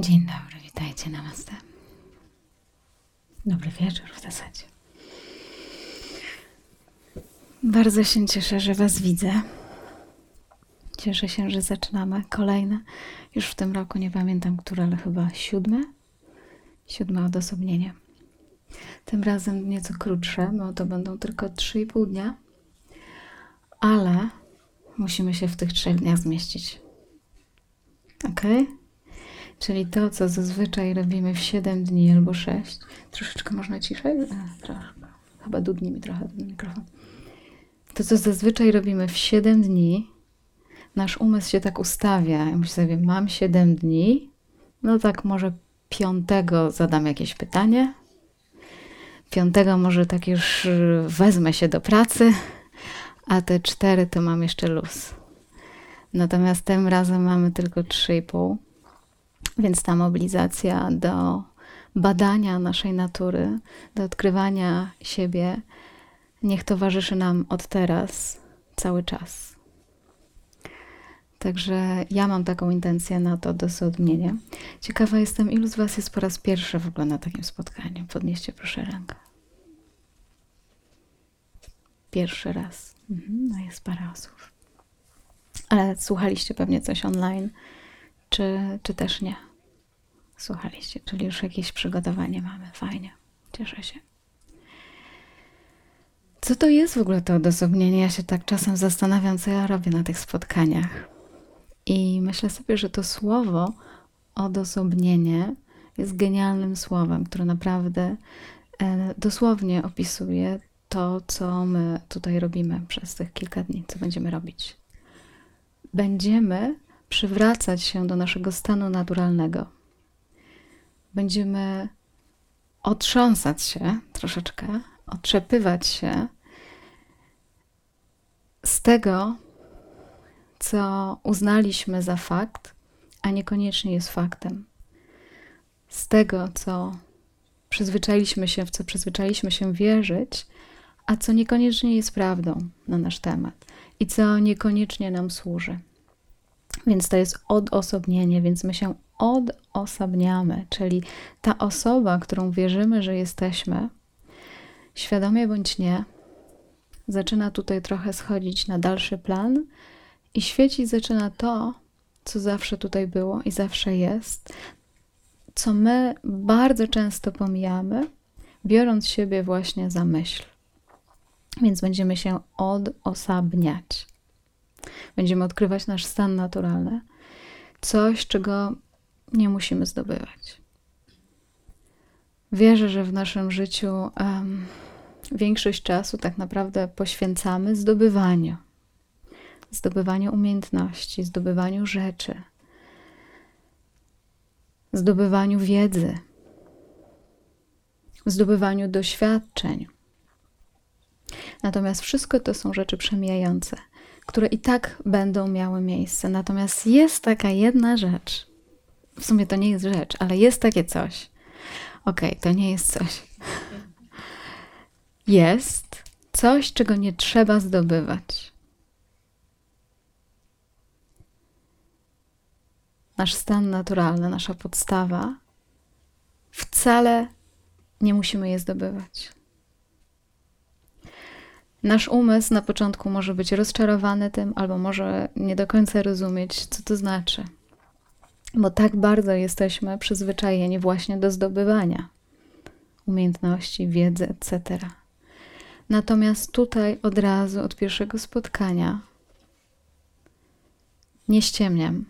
[0.00, 1.52] Dzień dobry, witajcie, namaste.
[3.46, 4.62] Dobry wieczór w zasadzie.
[7.62, 9.42] Bardzo się cieszę, że Was widzę.
[10.98, 12.80] Cieszę się, że zaczynamy kolejne.
[13.34, 15.80] Już w tym roku nie pamiętam, które, ale chyba siódme.
[16.86, 17.94] Siódme odosobnienie.
[19.04, 22.36] Tym razem nieco krótsze, bo to będą tylko 3,5 dnia,
[23.80, 24.28] ale
[24.98, 26.80] musimy się w tych trzech dniach zmieścić.
[28.24, 28.40] Ok?
[29.58, 32.78] Czyli to, co zazwyczaj robimy w 7 dni albo 6.
[33.10, 34.20] Troszeczkę można ciszej?
[34.20, 34.26] E,
[34.62, 34.82] trochę.
[35.44, 36.84] Chyba dudni mi trochę ten mikrofon.
[37.94, 40.10] To, co zazwyczaj robimy w 7 dni,
[40.96, 42.38] nasz umysł się tak ustawia.
[42.38, 44.30] Ja myślę sobie, mam 7 dni,
[44.82, 45.52] no tak może
[45.88, 47.94] piątego zadam jakieś pytanie,
[49.30, 50.68] piątego może tak już
[51.06, 52.32] wezmę się do pracy,
[53.26, 55.14] a te cztery to mam jeszcze luz.
[56.14, 58.56] Natomiast tym razem mamy tylko 3,5,
[59.58, 61.42] więc ta mobilizacja do
[61.96, 63.58] badania naszej natury,
[63.94, 65.60] do odkrywania siebie,
[66.42, 68.40] niech towarzyszy nam od teraz
[68.76, 69.56] cały czas.
[71.38, 74.34] Także ja mam taką intencję na to dosodmienie.
[74.80, 78.04] Ciekawa jestem, ilu z Was jest po raz pierwszy w ogóle na takim spotkaniu.
[78.12, 79.14] Podnieście proszę rękę.
[82.10, 82.94] Pierwszy raz.
[83.10, 84.32] Mhm, no jest parę osób.
[85.68, 87.50] Ale słuchaliście pewnie coś online,
[88.28, 89.36] czy, czy też nie?
[90.36, 92.70] Słuchaliście, czyli już jakieś przygotowanie mamy.
[92.74, 93.10] Fajnie.
[93.52, 94.00] Cieszę się.
[96.40, 98.00] Co to jest w ogóle to odosobnienie?
[98.00, 101.08] Ja się tak czasem zastanawiam, co ja robię na tych spotkaniach.
[101.86, 103.72] I myślę sobie, że to słowo
[104.34, 105.54] odosobnienie
[105.98, 108.16] jest genialnym słowem, które naprawdę
[108.82, 114.76] e, dosłownie opisuje to, co my tutaj robimy przez tych kilka dni, co będziemy robić.
[115.94, 116.76] Będziemy
[117.08, 119.75] przywracać się do naszego stanu naturalnego.
[121.16, 121.88] Będziemy
[122.82, 126.26] otrząsać się troszeczkę, otrzepywać się
[128.64, 129.36] z tego,
[130.58, 132.74] co uznaliśmy za fakt,
[133.22, 134.64] a niekoniecznie jest faktem.
[135.88, 136.96] Z tego, co
[137.68, 140.46] przyzwyczailiśmy się, w co przyzwyczailiśmy się wierzyć,
[141.06, 143.64] a co niekoniecznie jest prawdą na nasz temat
[144.00, 145.78] i co niekoniecznie nam służy.
[146.86, 151.02] Więc to jest odosobnienie, więc my się odosobniamy, czyli
[151.40, 153.88] ta osoba, którą wierzymy, że jesteśmy,
[154.94, 156.04] świadomie bądź nie,
[157.08, 159.64] zaczyna tutaj trochę schodzić na dalszy plan
[160.34, 161.74] i świecić zaczyna to,
[162.24, 164.52] co zawsze tutaj było i zawsze jest,
[165.54, 168.06] co my bardzo często pomijamy,
[168.66, 170.42] biorąc siebie właśnie za myśl.
[171.62, 174.06] Więc będziemy się odosabniać.
[175.16, 177.00] Będziemy odkrywać nasz stan naturalny,
[177.80, 178.72] coś, czego
[179.32, 180.60] nie musimy zdobywać.
[182.52, 184.66] Wierzę, że w naszym życiu um,
[185.32, 188.56] większość czasu tak naprawdę poświęcamy zdobywaniu.
[189.70, 192.42] Zdobywaniu umiejętności, zdobywaniu rzeczy,
[194.92, 196.18] zdobywaniu wiedzy,
[198.26, 199.86] zdobywaniu doświadczeń.
[201.62, 203.76] Natomiast wszystko to są rzeczy przemijające,
[204.26, 206.28] które i tak będą miały miejsce.
[206.28, 208.45] Natomiast jest taka jedna rzecz.
[209.20, 211.30] W sumie to nie jest rzecz, ale jest takie coś.
[212.04, 213.22] Okej, okay, to nie jest coś.
[215.26, 218.52] Jest coś, czego nie trzeba zdobywać.
[223.16, 225.36] Nasz stan naturalny, nasza podstawa,
[226.50, 227.26] wcale
[228.00, 229.32] nie musimy je zdobywać.
[231.82, 236.82] Nasz umysł na początku może być rozczarowany tym, albo może nie do końca rozumieć, co
[236.82, 237.44] to znaczy.
[238.56, 242.08] Bo tak bardzo jesteśmy przyzwyczajeni właśnie do zdobywania
[243.06, 244.78] umiejętności, wiedzy, etc.
[245.88, 249.00] Natomiast tutaj od razu, od pierwszego spotkania,
[251.28, 252.04] nie ściemniam.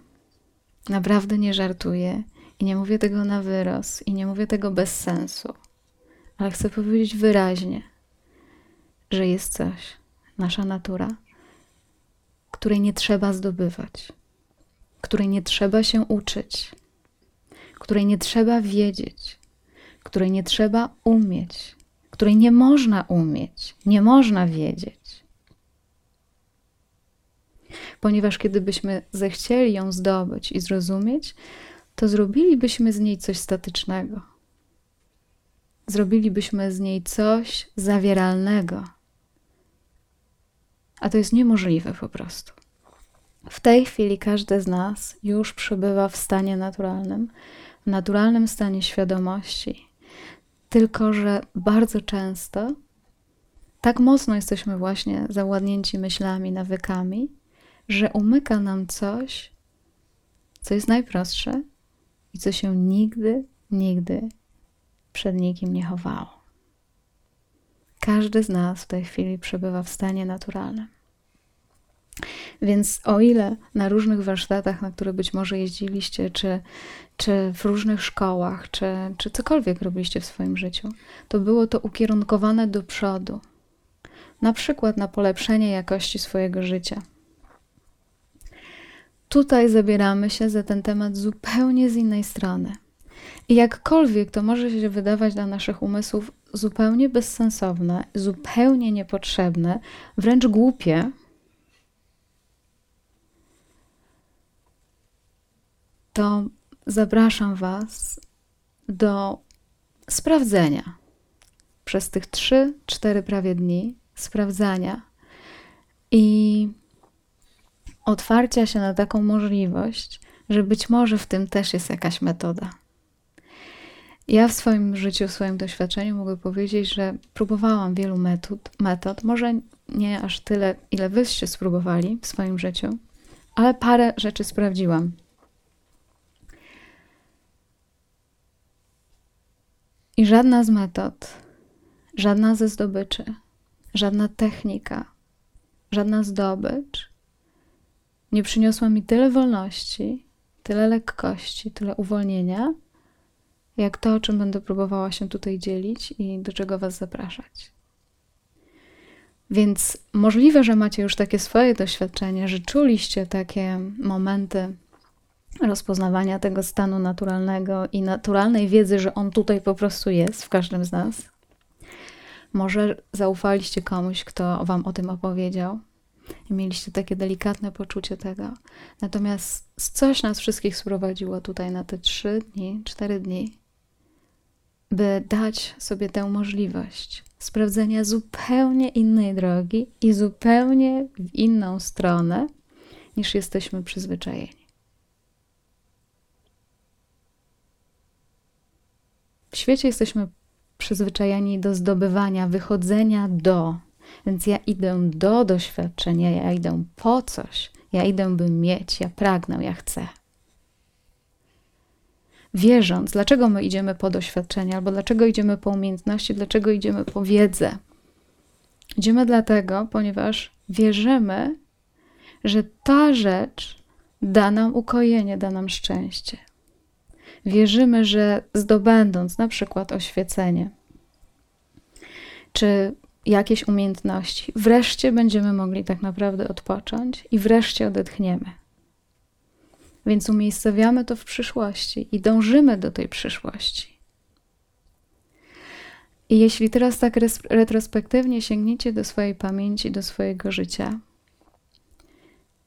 [0.88, 2.22] Naprawdę nie żartuję
[2.58, 5.54] i nie mówię tego na wyrost i nie mówię tego bez sensu,
[6.38, 7.82] ale chcę powiedzieć wyraźnie–
[9.10, 9.96] że jest coś,
[10.38, 11.08] nasza natura,
[12.50, 14.12] której nie trzeba zdobywać,
[15.06, 16.70] której nie trzeba się uczyć,
[17.74, 19.38] której nie trzeba wiedzieć,
[20.02, 21.76] której nie trzeba umieć,
[22.10, 25.24] której nie można umieć, nie można wiedzieć.
[28.00, 31.34] Ponieważ kiedybyśmy zechcieli ją zdobyć i zrozumieć,
[31.94, 34.20] to zrobilibyśmy z niej coś statycznego.
[35.86, 38.96] Zrobilibyśmy z niej coś zawieralnego
[41.00, 42.52] a to jest niemożliwe po prostu.
[43.50, 47.28] W tej chwili każdy z nas już przebywa w stanie naturalnym,
[47.86, 49.88] w naturalnym stanie świadomości.
[50.68, 52.72] Tylko, że bardzo często
[53.80, 57.28] tak mocno jesteśmy właśnie zawładnięci myślami, nawykami,
[57.88, 59.52] że umyka nam coś,
[60.60, 61.62] co jest najprostsze
[62.34, 64.28] i co się nigdy, nigdy
[65.12, 66.44] przed nikim nie chowało.
[68.00, 70.95] Każdy z nas w tej chwili przebywa w stanie naturalnym.
[72.62, 76.60] Więc o ile na różnych warsztatach, na które być może jeździliście, czy,
[77.16, 78.86] czy w różnych szkołach, czy,
[79.16, 80.88] czy cokolwiek robiliście w swoim życiu,
[81.28, 83.40] to było to ukierunkowane do przodu.
[84.42, 87.02] Na przykład na polepszenie jakości swojego życia.
[89.28, 92.72] Tutaj zabieramy się za ten temat zupełnie z innej strony.
[93.48, 99.80] I jakkolwiek to może się wydawać dla naszych umysłów zupełnie bezsensowne, zupełnie niepotrzebne,
[100.18, 101.10] wręcz głupie,
[106.16, 106.44] to
[106.86, 108.20] zapraszam Was
[108.88, 109.38] do
[110.10, 110.96] sprawdzenia
[111.84, 115.02] przez tych 3-4 prawie dni sprawdzania
[116.10, 116.68] i
[118.04, 122.70] otwarcia się na taką możliwość, że być może w tym też jest jakaś metoda.
[124.28, 129.54] Ja w swoim życiu, w swoim doświadczeniu mogę powiedzieć, że próbowałam wielu metod, metod, może
[129.88, 132.98] nie aż tyle, ile wyście spróbowali w swoim życiu,
[133.54, 135.12] ale parę rzeczy sprawdziłam.
[140.16, 141.34] I żadna z metod,
[142.16, 143.24] żadna ze zdobyczy,
[143.94, 145.04] żadna technika,
[145.92, 147.10] żadna zdobycz
[148.32, 150.26] nie przyniosła mi tyle wolności,
[150.62, 152.74] tyle lekkości, tyle uwolnienia,
[153.76, 157.72] jak to, o czym będę próbowała się tutaj dzielić i do czego Was zapraszać.
[159.50, 164.76] Więc możliwe, że macie już takie swoje doświadczenie, że czuliście takie momenty
[165.62, 170.84] rozpoznawania tego stanu naturalnego i naturalnej wiedzy, że on tutaj po prostu jest w każdym
[170.84, 171.22] z nas.
[172.52, 175.78] Może zaufaliście komuś, kto Wam o tym opowiedział
[176.50, 178.52] i mieliście takie delikatne poczucie tego.
[179.00, 183.58] Natomiast coś nas wszystkich sprowadziło tutaj na te trzy dni, cztery dni,
[184.90, 192.46] by dać sobie tę możliwość sprawdzenia zupełnie innej drogi i zupełnie w inną stronę,
[193.16, 194.65] niż jesteśmy przyzwyczajeni.
[199.56, 200.28] W świecie jesteśmy
[200.78, 203.76] przyzwyczajeni do zdobywania, wychodzenia do.
[204.26, 209.64] Więc ja idę do doświadczenia, ja idę po coś, ja idę, by mieć, ja pragnę,
[209.64, 210.08] ja chcę
[212.54, 217.78] wierząc, dlaczego my idziemy po doświadczenia, albo dlaczego idziemy po umiejętności, dlaczego idziemy po wiedzę.
[218.96, 221.58] Idziemy dlatego, ponieważ wierzymy,
[222.44, 223.82] że ta rzecz
[224.22, 226.36] da nam ukojenie, da nam szczęście.
[227.46, 230.70] Wierzymy, że zdobędąc na przykład oświecenie,
[232.52, 232.94] czy
[233.26, 238.44] jakieś umiejętności, wreszcie będziemy mogli tak naprawdę odpocząć i wreszcie odetchniemy.
[240.06, 243.98] Więc umiejscowiamy to w przyszłości i dążymy do tej przyszłości.
[246.28, 247.16] I jeśli teraz tak
[247.50, 251.00] retrospektywnie sięgniecie do swojej pamięci, do swojego życia,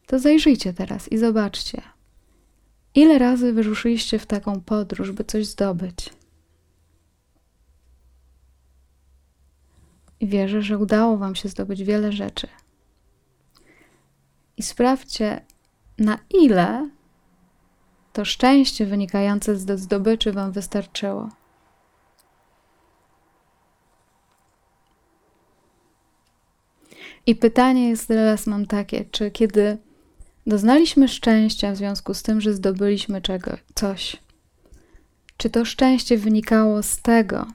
[0.07, 1.81] to zajrzyjcie teraz i zobaczcie,
[2.95, 6.09] ile razy wyruszyliście w taką podróż, by coś zdobyć.
[10.19, 12.47] I wierzę, że udało Wam się zdobyć wiele rzeczy.
[14.57, 15.45] I sprawdźcie,
[15.97, 16.89] na ile
[18.13, 21.29] to szczęście wynikające ze zdobyczy Wam wystarczyło.
[27.25, 29.77] I pytanie jest teraz mam takie, czy kiedy
[30.49, 34.17] doznaliśmy szczęścia w związku z tym, że zdobyliśmy czego, coś,
[35.37, 37.47] czy to szczęście wynikało z tego,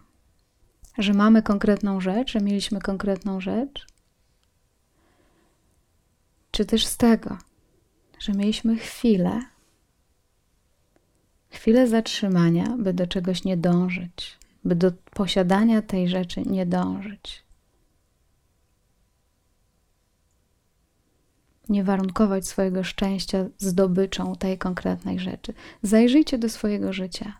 [0.98, 3.86] że mamy konkretną rzecz, że mieliśmy konkretną rzecz,
[6.50, 7.38] czy też z tego,
[8.18, 9.40] że mieliśmy chwilę,
[11.50, 17.43] chwilę zatrzymania, by do czegoś nie dążyć, by do posiadania tej rzeczy nie dążyć.
[21.68, 25.54] Nie warunkować swojego szczęścia zdobyczą tej konkretnej rzeczy.
[25.82, 27.32] Zajrzyjcie do swojego życia.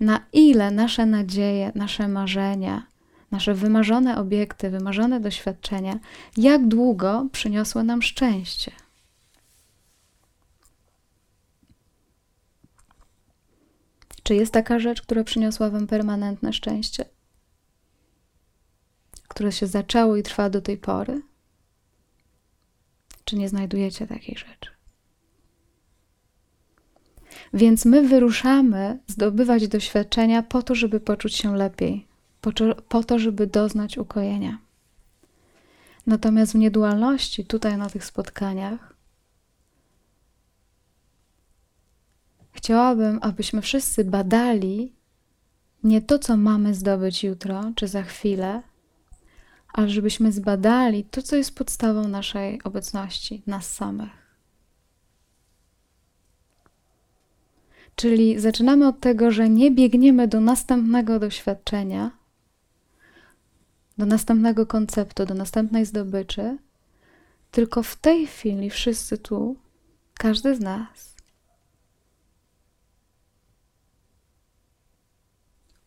[0.00, 2.86] Na ile nasze nadzieje, nasze marzenia,
[3.30, 5.98] nasze wymarzone obiekty, wymarzone doświadczenia,
[6.36, 8.72] jak długo przyniosły nam szczęście.
[14.22, 17.04] Czy jest taka rzecz, która przyniosła Wam permanentne szczęście?
[19.28, 21.22] Które się zaczęło i trwa do tej pory?
[23.24, 24.70] Czy nie znajdujecie takiej rzeczy?
[27.54, 32.06] Więc my wyruszamy zdobywać doświadczenia po to, żeby poczuć się lepiej,
[32.88, 34.58] po, to, żeby doznać ukojenia.
[36.06, 38.94] Natomiast w niedualności, tutaj na tych spotkaniach,
[42.52, 44.92] chciałabym, abyśmy wszyscy badali
[45.84, 48.62] nie to, co mamy zdobyć jutro czy za chwilę,
[49.74, 54.24] ale żebyśmy zbadali to, co jest podstawą naszej obecności, nas samych.
[57.96, 62.10] Czyli zaczynamy od tego, że nie biegniemy do następnego doświadczenia,
[63.98, 66.58] do następnego konceptu, do następnej zdobyczy,
[67.50, 69.56] tylko w tej chwili wszyscy tu,
[70.14, 71.14] każdy z nas,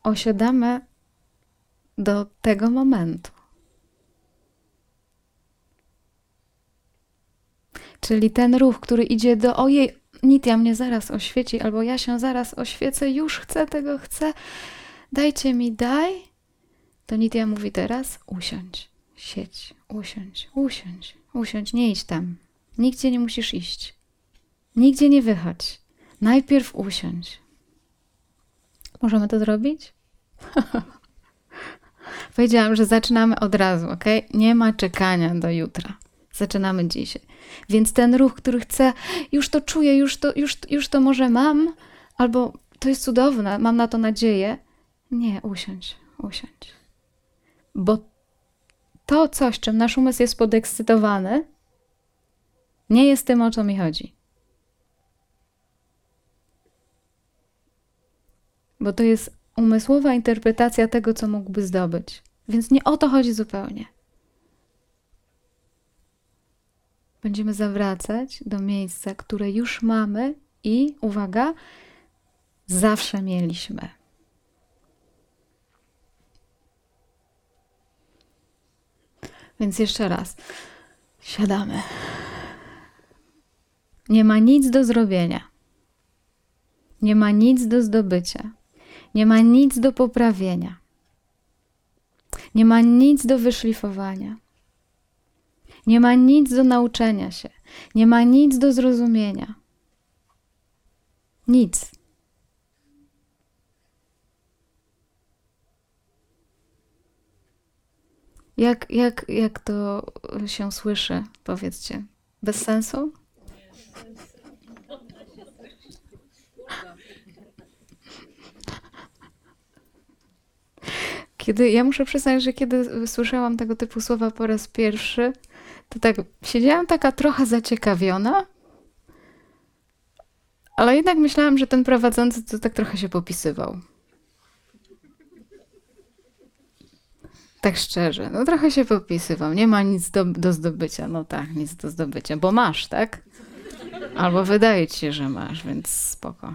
[0.03, 0.82] osiadamy
[1.98, 3.37] do tego momentu.
[8.00, 12.54] Czyli ten ruch, który idzie do ojej, Nitya mnie zaraz oświeci, albo ja się zaraz
[12.54, 14.34] oświecę, już chcę tego, chcę,
[15.12, 16.13] dajcie mi, daj.
[17.06, 22.36] To Nitya mówi teraz, usiądź, siedź, usiądź, usiądź, usiądź, nie idź tam.
[22.77, 23.96] Nigdzie nie musisz iść.
[24.75, 25.82] Nigdzie nie wychodź.
[26.22, 27.39] Najpierw usiądź.
[29.01, 29.94] Możemy to zrobić?
[32.36, 34.04] Powiedziałam, że zaczynamy od razu, ok?
[34.34, 35.98] Nie ma czekania do jutra.
[36.38, 37.22] Zaczynamy dzisiaj.
[37.70, 38.94] Więc ten ruch, który chce,
[39.32, 41.74] już to czuję, już to, już, już to może mam,
[42.17, 44.58] albo to jest cudowne, mam na to nadzieję.
[45.12, 46.74] Nie, usiądź, usiądź.
[47.75, 47.98] Bo
[49.06, 51.46] to coś, czym nasz umysł jest podekscytowany,
[52.89, 54.13] nie jest tym, o co mi chodzi.
[58.79, 62.24] Bo to jest umysłowa interpretacja tego, co mógłby zdobyć.
[62.50, 63.86] Więc nie o to chodzi zupełnie.
[67.24, 71.53] Będziemy zawracać do miejsca, które już mamy i uwaga,
[72.67, 73.89] zawsze mieliśmy.
[79.59, 80.36] Więc jeszcze raz.
[81.19, 81.81] Siadamy.
[84.09, 85.47] Nie ma nic do zrobienia.
[87.01, 88.51] Nie ma nic do zdobycia.
[89.15, 90.77] Nie ma nic do poprawienia.
[92.55, 94.38] Nie ma nic do wyszlifowania.
[95.88, 97.50] Nie ma nic do nauczenia się,
[97.96, 99.56] nie ma nic do zrozumienia.
[101.48, 101.91] Nic.
[108.58, 110.06] Jak, jak, jak to
[110.46, 112.03] się słyszy, powiedzcie?
[112.44, 113.13] Bez sensu?
[121.38, 125.34] Kiedy, ja muszę przyznać, że kiedy słyszałam tego typu słowa po raz pierwszy,
[125.89, 128.46] to tak siedziałam taka trochę zaciekawiona,
[130.77, 133.77] ale jednak myślałam, że ten prowadzący to tak trochę się popisywał.
[137.62, 139.53] Tak szczerze, no trochę się popisywał.
[139.53, 141.08] Nie ma nic do, do zdobycia.
[141.08, 143.22] No tak, nic do zdobycia, bo masz, tak?
[144.15, 146.53] Albo wydaje ci się, że masz, więc spoko.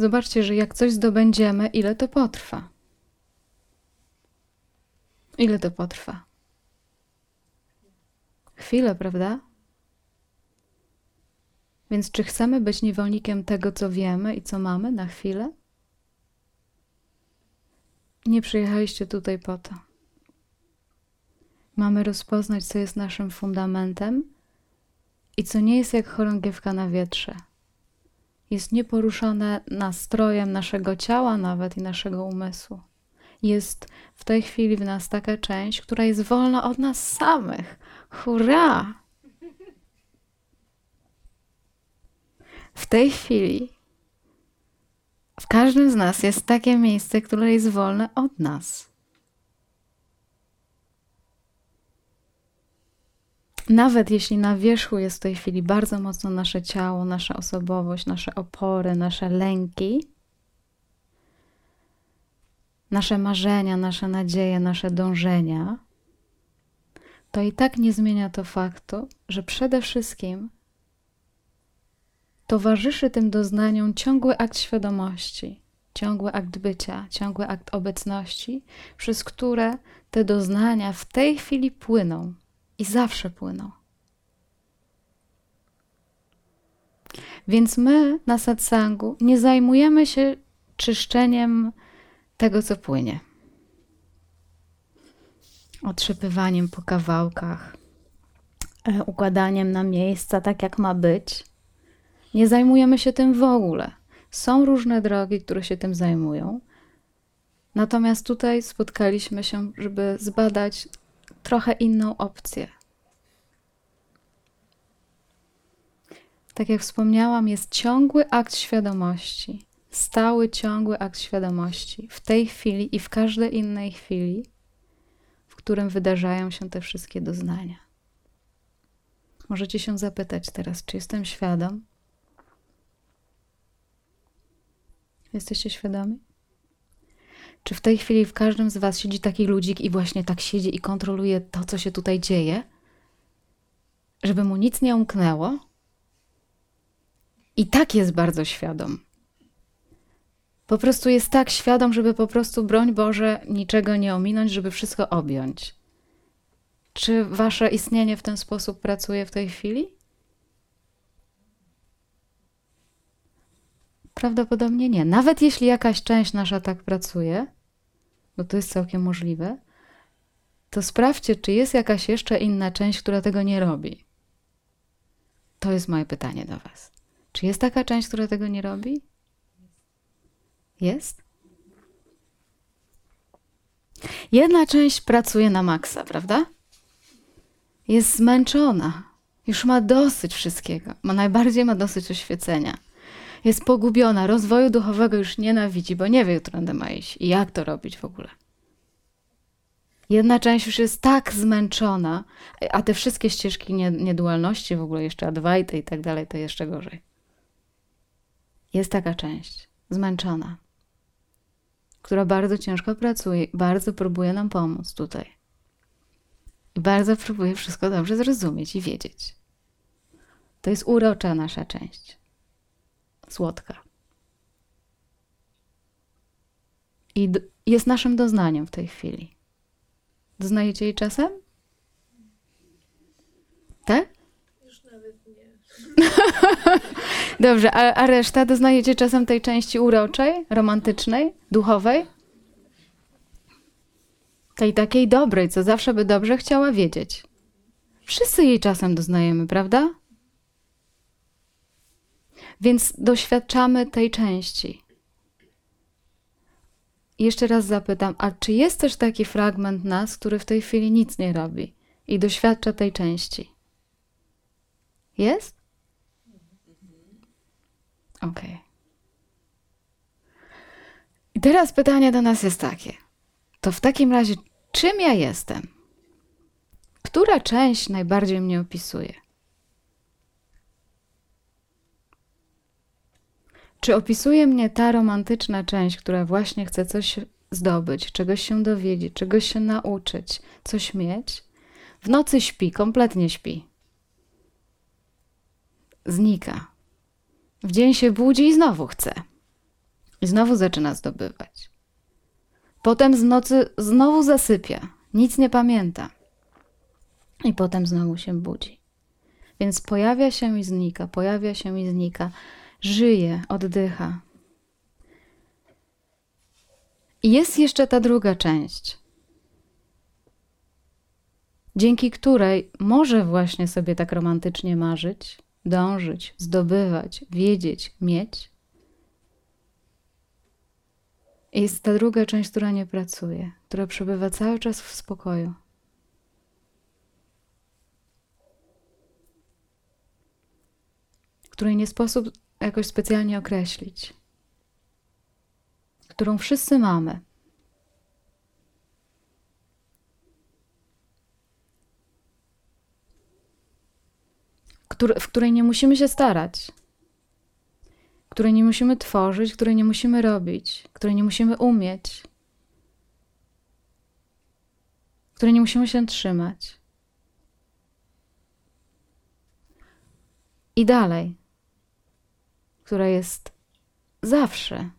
[0.00, 2.68] Zobaczcie, że jak coś zdobędziemy, ile to potrwa.
[5.38, 6.24] Ile to potrwa?
[8.54, 9.40] Chwilę, prawda?
[11.90, 15.52] Więc czy chcemy być niewolnikiem tego, co wiemy i co mamy na chwilę?
[18.26, 19.74] Nie przyjechaliście tutaj po to.
[21.76, 24.24] Mamy rozpoznać, co jest naszym fundamentem
[25.36, 27.49] i co nie jest jak chorągiewka na wietrze
[28.50, 32.80] jest nieporuszone nastrojem naszego ciała, nawet i naszego umysłu.
[33.42, 37.78] Jest w tej chwili w nas taka część, która jest wolna od nas samych.
[38.10, 38.94] Hurra!
[42.74, 43.68] W tej chwili
[45.40, 48.89] w każdym z nas jest takie miejsce, które jest wolne od nas.
[53.70, 58.34] Nawet jeśli na wierzchu jest w tej chwili bardzo mocno nasze ciało, nasza osobowość, nasze
[58.34, 60.08] opory, nasze lęki,
[62.90, 65.78] nasze marzenia, nasze nadzieje, nasze dążenia,
[67.30, 70.50] to i tak nie zmienia to faktu, że przede wszystkim
[72.46, 75.60] towarzyszy tym doznaniom ciągły akt świadomości,
[75.94, 78.64] ciągły akt bycia, ciągły akt obecności,
[78.96, 79.78] przez które
[80.10, 82.34] te doznania w tej chwili płyną
[82.80, 83.70] i zawsze płyną.
[87.48, 90.36] Więc my na satsangu nie zajmujemy się
[90.76, 91.72] czyszczeniem
[92.36, 93.20] tego, co płynie.
[95.82, 97.76] Otrzepywaniem po kawałkach,
[98.84, 101.44] e, układaniem na miejsca tak, jak ma być.
[102.34, 103.90] Nie zajmujemy się tym w ogóle.
[104.30, 106.60] Są różne drogi, które się tym zajmują.
[107.74, 110.88] Natomiast tutaj spotkaliśmy się, żeby zbadać
[111.42, 112.68] trochę inną opcję.
[116.54, 122.98] Tak jak wspomniałam, jest ciągły akt świadomości, stały, ciągły akt świadomości w tej chwili i
[122.98, 124.46] w każdej innej chwili,
[125.46, 127.76] w którym wydarzają się te wszystkie doznania.
[129.48, 131.84] Możecie się zapytać teraz, czy jestem świadom?
[135.32, 136.29] Jesteście świadomi?
[137.64, 140.76] Czy w tej chwili w każdym z Was siedzi taki ludzik i właśnie tak siedzi
[140.76, 142.62] i kontroluje to, co się tutaj dzieje,
[144.22, 145.58] żeby mu nic nie umknęło?
[147.56, 148.98] I tak jest bardzo świadom.
[150.66, 155.08] Po prostu jest tak świadom, żeby po prostu, broń Boże, niczego nie ominąć, żeby wszystko
[155.08, 155.74] objąć.
[156.92, 159.88] Czy Wasze istnienie w ten sposób pracuje w tej chwili?
[164.20, 165.04] Prawdopodobnie nie.
[165.04, 167.46] Nawet jeśli jakaś część nasza tak pracuje,
[168.36, 169.58] bo to jest całkiem możliwe,
[170.70, 174.04] to sprawdźcie, czy jest jakaś jeszcze inna część, która tego nie robi.
[175.58, 176.92] To jest moje pytanie do Was.
[177.32, 179.02] Czy jest taka część, która tego nie robi?
[180.80, 181.22] Jest?
[184.32, 186.46] Jedna część pracuje na maksa, prawda?
[187.88, 189.02] Jest zmęczona.
[189.46, 190.94] Już ma dosyć wszystkiego.
[191.02, 192.89] Ma najbardziej ma dosyć oświecenia
[193.44, 197.64] jest pogubiona, rozwoju duchowego już nienawidzi, bo nie wie, którędy ma iść i jak to
[197.64, 198.28] robić w ogóle.
[200.10, 202.24] Jedna część już jest tak zmęczona,
[202.70, 207.02] a te wszystkie ścieżki niedualności, w ogóle jeszcze Advaita i tak dalej, to jeszcze gorzej.
[208.72, 210.56] Jest taka część, zmęczona,
[212.02, 215.24] która bardzo ciężko pracuje, bardzo próbuje nam pomóc tutaj.
[216.74, 219.36] I bardzo próbuje wszystko dobrze zrozumieć i wiedzieć.
[220.60, 222.19] To jest urocza nasza część
[223.34, 223.82] słodka.
[227.14, 227.32] I
[227.66, 229.36] jest naszym doznaniem w tej chwili.
[230.38, 231.28] Doznajecie jej czasem?
[233.84, 234.08] Tak?
[234.64, 235.50] Już nawet nie.
[237.48, 242.06] Dobrze, a, a reszta doznajecie czasem tej części uroczej, romantycznej, duchowej?
[244.56, 247.24] Tej takiej dobrej, co zawsze by dobrze chciała wiedzieć.
[248.04, 249.99] Wszyscy jej czasem doznajemy, prawda?
[252.60, 254.82] Więc doświadczamy tej części.
[257.18, 261.18] Jeszcze raz zapytam, a czy jest też taki fragment nas, który w tej chwili nic
[261.18, 261.74] nie robi
[262.08, 263.50] i doświadcza tej części?
[265.18, 265.56] Jest?
[268.20, 268.40] Ok.
[271.34, 272.92] I teraz pytanie do nas jest takie.
[273.60, 274.34] To w takim razie,
[274.72, 275.68] czym ja jestem?
[277.02, 279.19] Która część najbardziej mnie opisuje?
[283.80, 289.52] Czy opisuje mnie ta romantyczna część, która właśnie chce coś zdobyć, czegoś się dowiedzieć, czegoś
[289.52, 291.44] się nauczyć, coś mieć?
[292.00, 293.66] W nocy śpi, kompletnie śpi.
[296.06, 296.66] Znika.
[297.62, 299.12] W dzień się budzi i znowu chce.
[300.20, 301.70] I znowu zaczyna zdobywać.
[302.82, 306.10] Potem z nocy znowu zasypia, nic nie pamięta.
[307.44, 308.80] I potem znowu się budzi.
[309.60, 312.30] Więc pojawia się i znika, pojawia się i znika
[312.82, 314.20] żyje, oddycha.
[317.22, 318.98] I jest jeszcze ta druga część,
[321.76, 328.50] dzięki której może właśnie sobie tak romantycznie marzyć, dążyć, zdobywać, wiedzieć, mieć.
[331.52, 335.54] Jest ta druga część, która nie pracuje, która przebywa cały czas w spokoju.
[341.50, 342.30] Której nie sposób
[342.66, 344.14] jakoś specjalnie określić,
[346.08, 347.20] którą wszyscy mamy.
[355.20, 356.72] w której nie musimy się starać,
[358.28, 362.22] której nie musimy tworzyć, której nie musimy robić, której nie musimy umieć,
[365.34, 366.80] której nie musimy się trzymać.
[370.76, 371.39] I dalej
[372.90, 373.52] która jest
[374.22, 374.90] zawsze.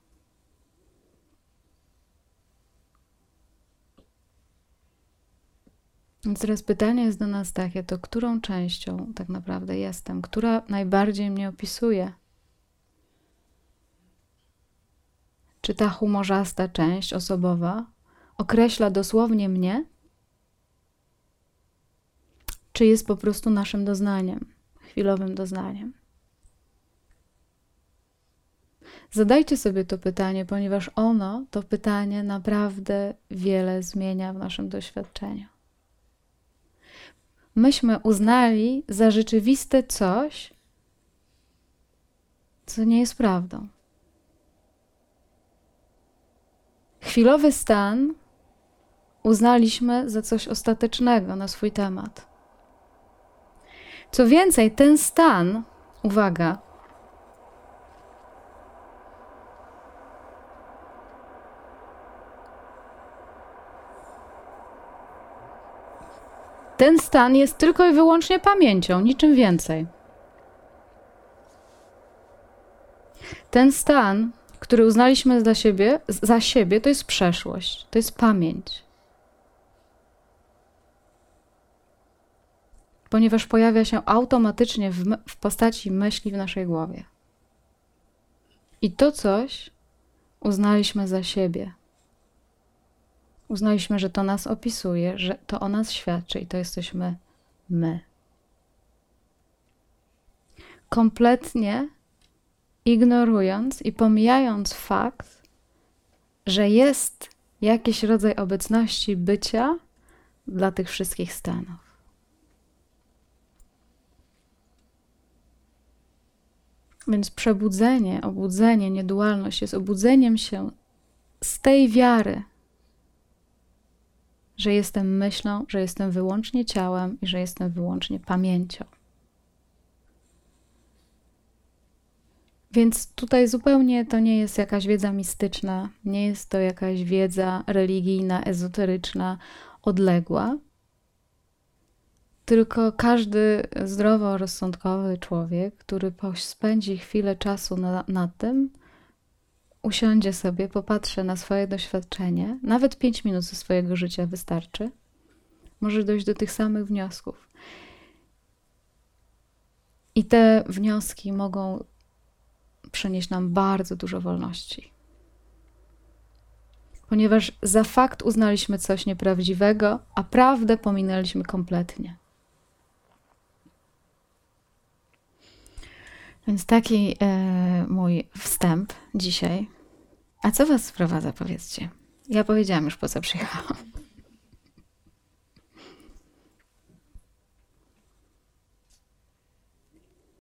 [6.26, 10.22] Więc teraz pytanie jest do nas takie: to którą częścią tak naprawdę jestem?
[10.22, 12.14] Która najbardziej mnie opisuje?
[15.62, 17.86] Czy ta humorzasta część osobowa
[18.38, 19.86] określa dosłownie mnie?
[22.74, 24.46] czy jest po prostu naszym doznaniem,
[24.80, 26.01] chwilowym doznaniem.
[29.12, 35.46] Zadajcie sobie to pytanie, ponieważ ono, to pytanie, naprawdę wiele zmienia w naszym doświadczeniu.
[37.56, 40.54] Myśmy uznali za rzeczywiste coś,
[42.66, 43.68] co nie jest prawdą.
[47.02, 48.14] Chwilowy stan
[49.24, 52.28] uznaliśmy za coś ostatecznego na swój temat.
[54.12, 55.64] Co więcej, ten stan,
[56.04, 56.58] uwaga,
[66.82, 69.88] ten stan jest tylko i wyłącznie pamięcią, niczym więcej.
[73.52, 78.84] Ten stan, który uznaliśmy za siebie, za siebie, to jest przeszłość, to jest pamięć.
[83.10, 87.04] Ponieważ pojawia się automatycznie w, w postaci myśli w naszej głowie.
[88.82, 89.70] I to coś
[90.40, 91.81] uznaliśmy za siebie.
[93.52, 97.16] Uznaliśmy, że to nas opisuje, że to o nas świadczy i to jesteśmy
[97.70, 98.00] my.
[100.90, 101.90] Kompletnie
[102.86, 105.42] ignorując i pomijając fakt,
[106.46, 107.30] że jest
[107.62, 109.80] jakiś rodzaj obecności bycia
[110.48, 111.82] dla tych wszystkich stanów.
[117.08, 120.72] Więc przebudzenie, obudzenie, niedualność jest obudzeniem się
[121.44, 122.44] z tej wiary,
[124.62, 128.86] że jestem myślą, że jestem wyłącznie ciałem i że jestem wyłącznie pamięcią.
[132.72, 138.44] Więc tutaj zupełnie to nie jest jakaś wiedza mistyczna, nie jest to jakaś wiedza religijna,
[138.44, 139.38] ezoteryczna,
[139.82, 140.58] odległa.
[142.46, 148.70] Tylko każdy zdroworozsądkowy człowiek, który spędzi chwilę czasu na, na tym,
[149.82, 154.92] usiądzie sobie, popatrzy na swoje doświadczenie, nawet 5 minut ze swojego życia wystarczy,
[155.82, 157.50] może dojść do tych samych wniosków.
[160.16, 161.84] I te wnioski mogą
[162.92, 164.92] przynieść nam bardzo dużo wolności.
[167.10, 172.21] Ponieważ za fakt uznaliśmy coś nieprawdziwego, a prawdę pominęliśmy kompletnie.
[176.48, 179.70] Więc taki e, mój wstęp dzisiaj.
[180.44, 181.90] A co Was sprowadza, powiedzcie?
[182.30, 183.76] Ja powiedziałam już, po co przyjechałam.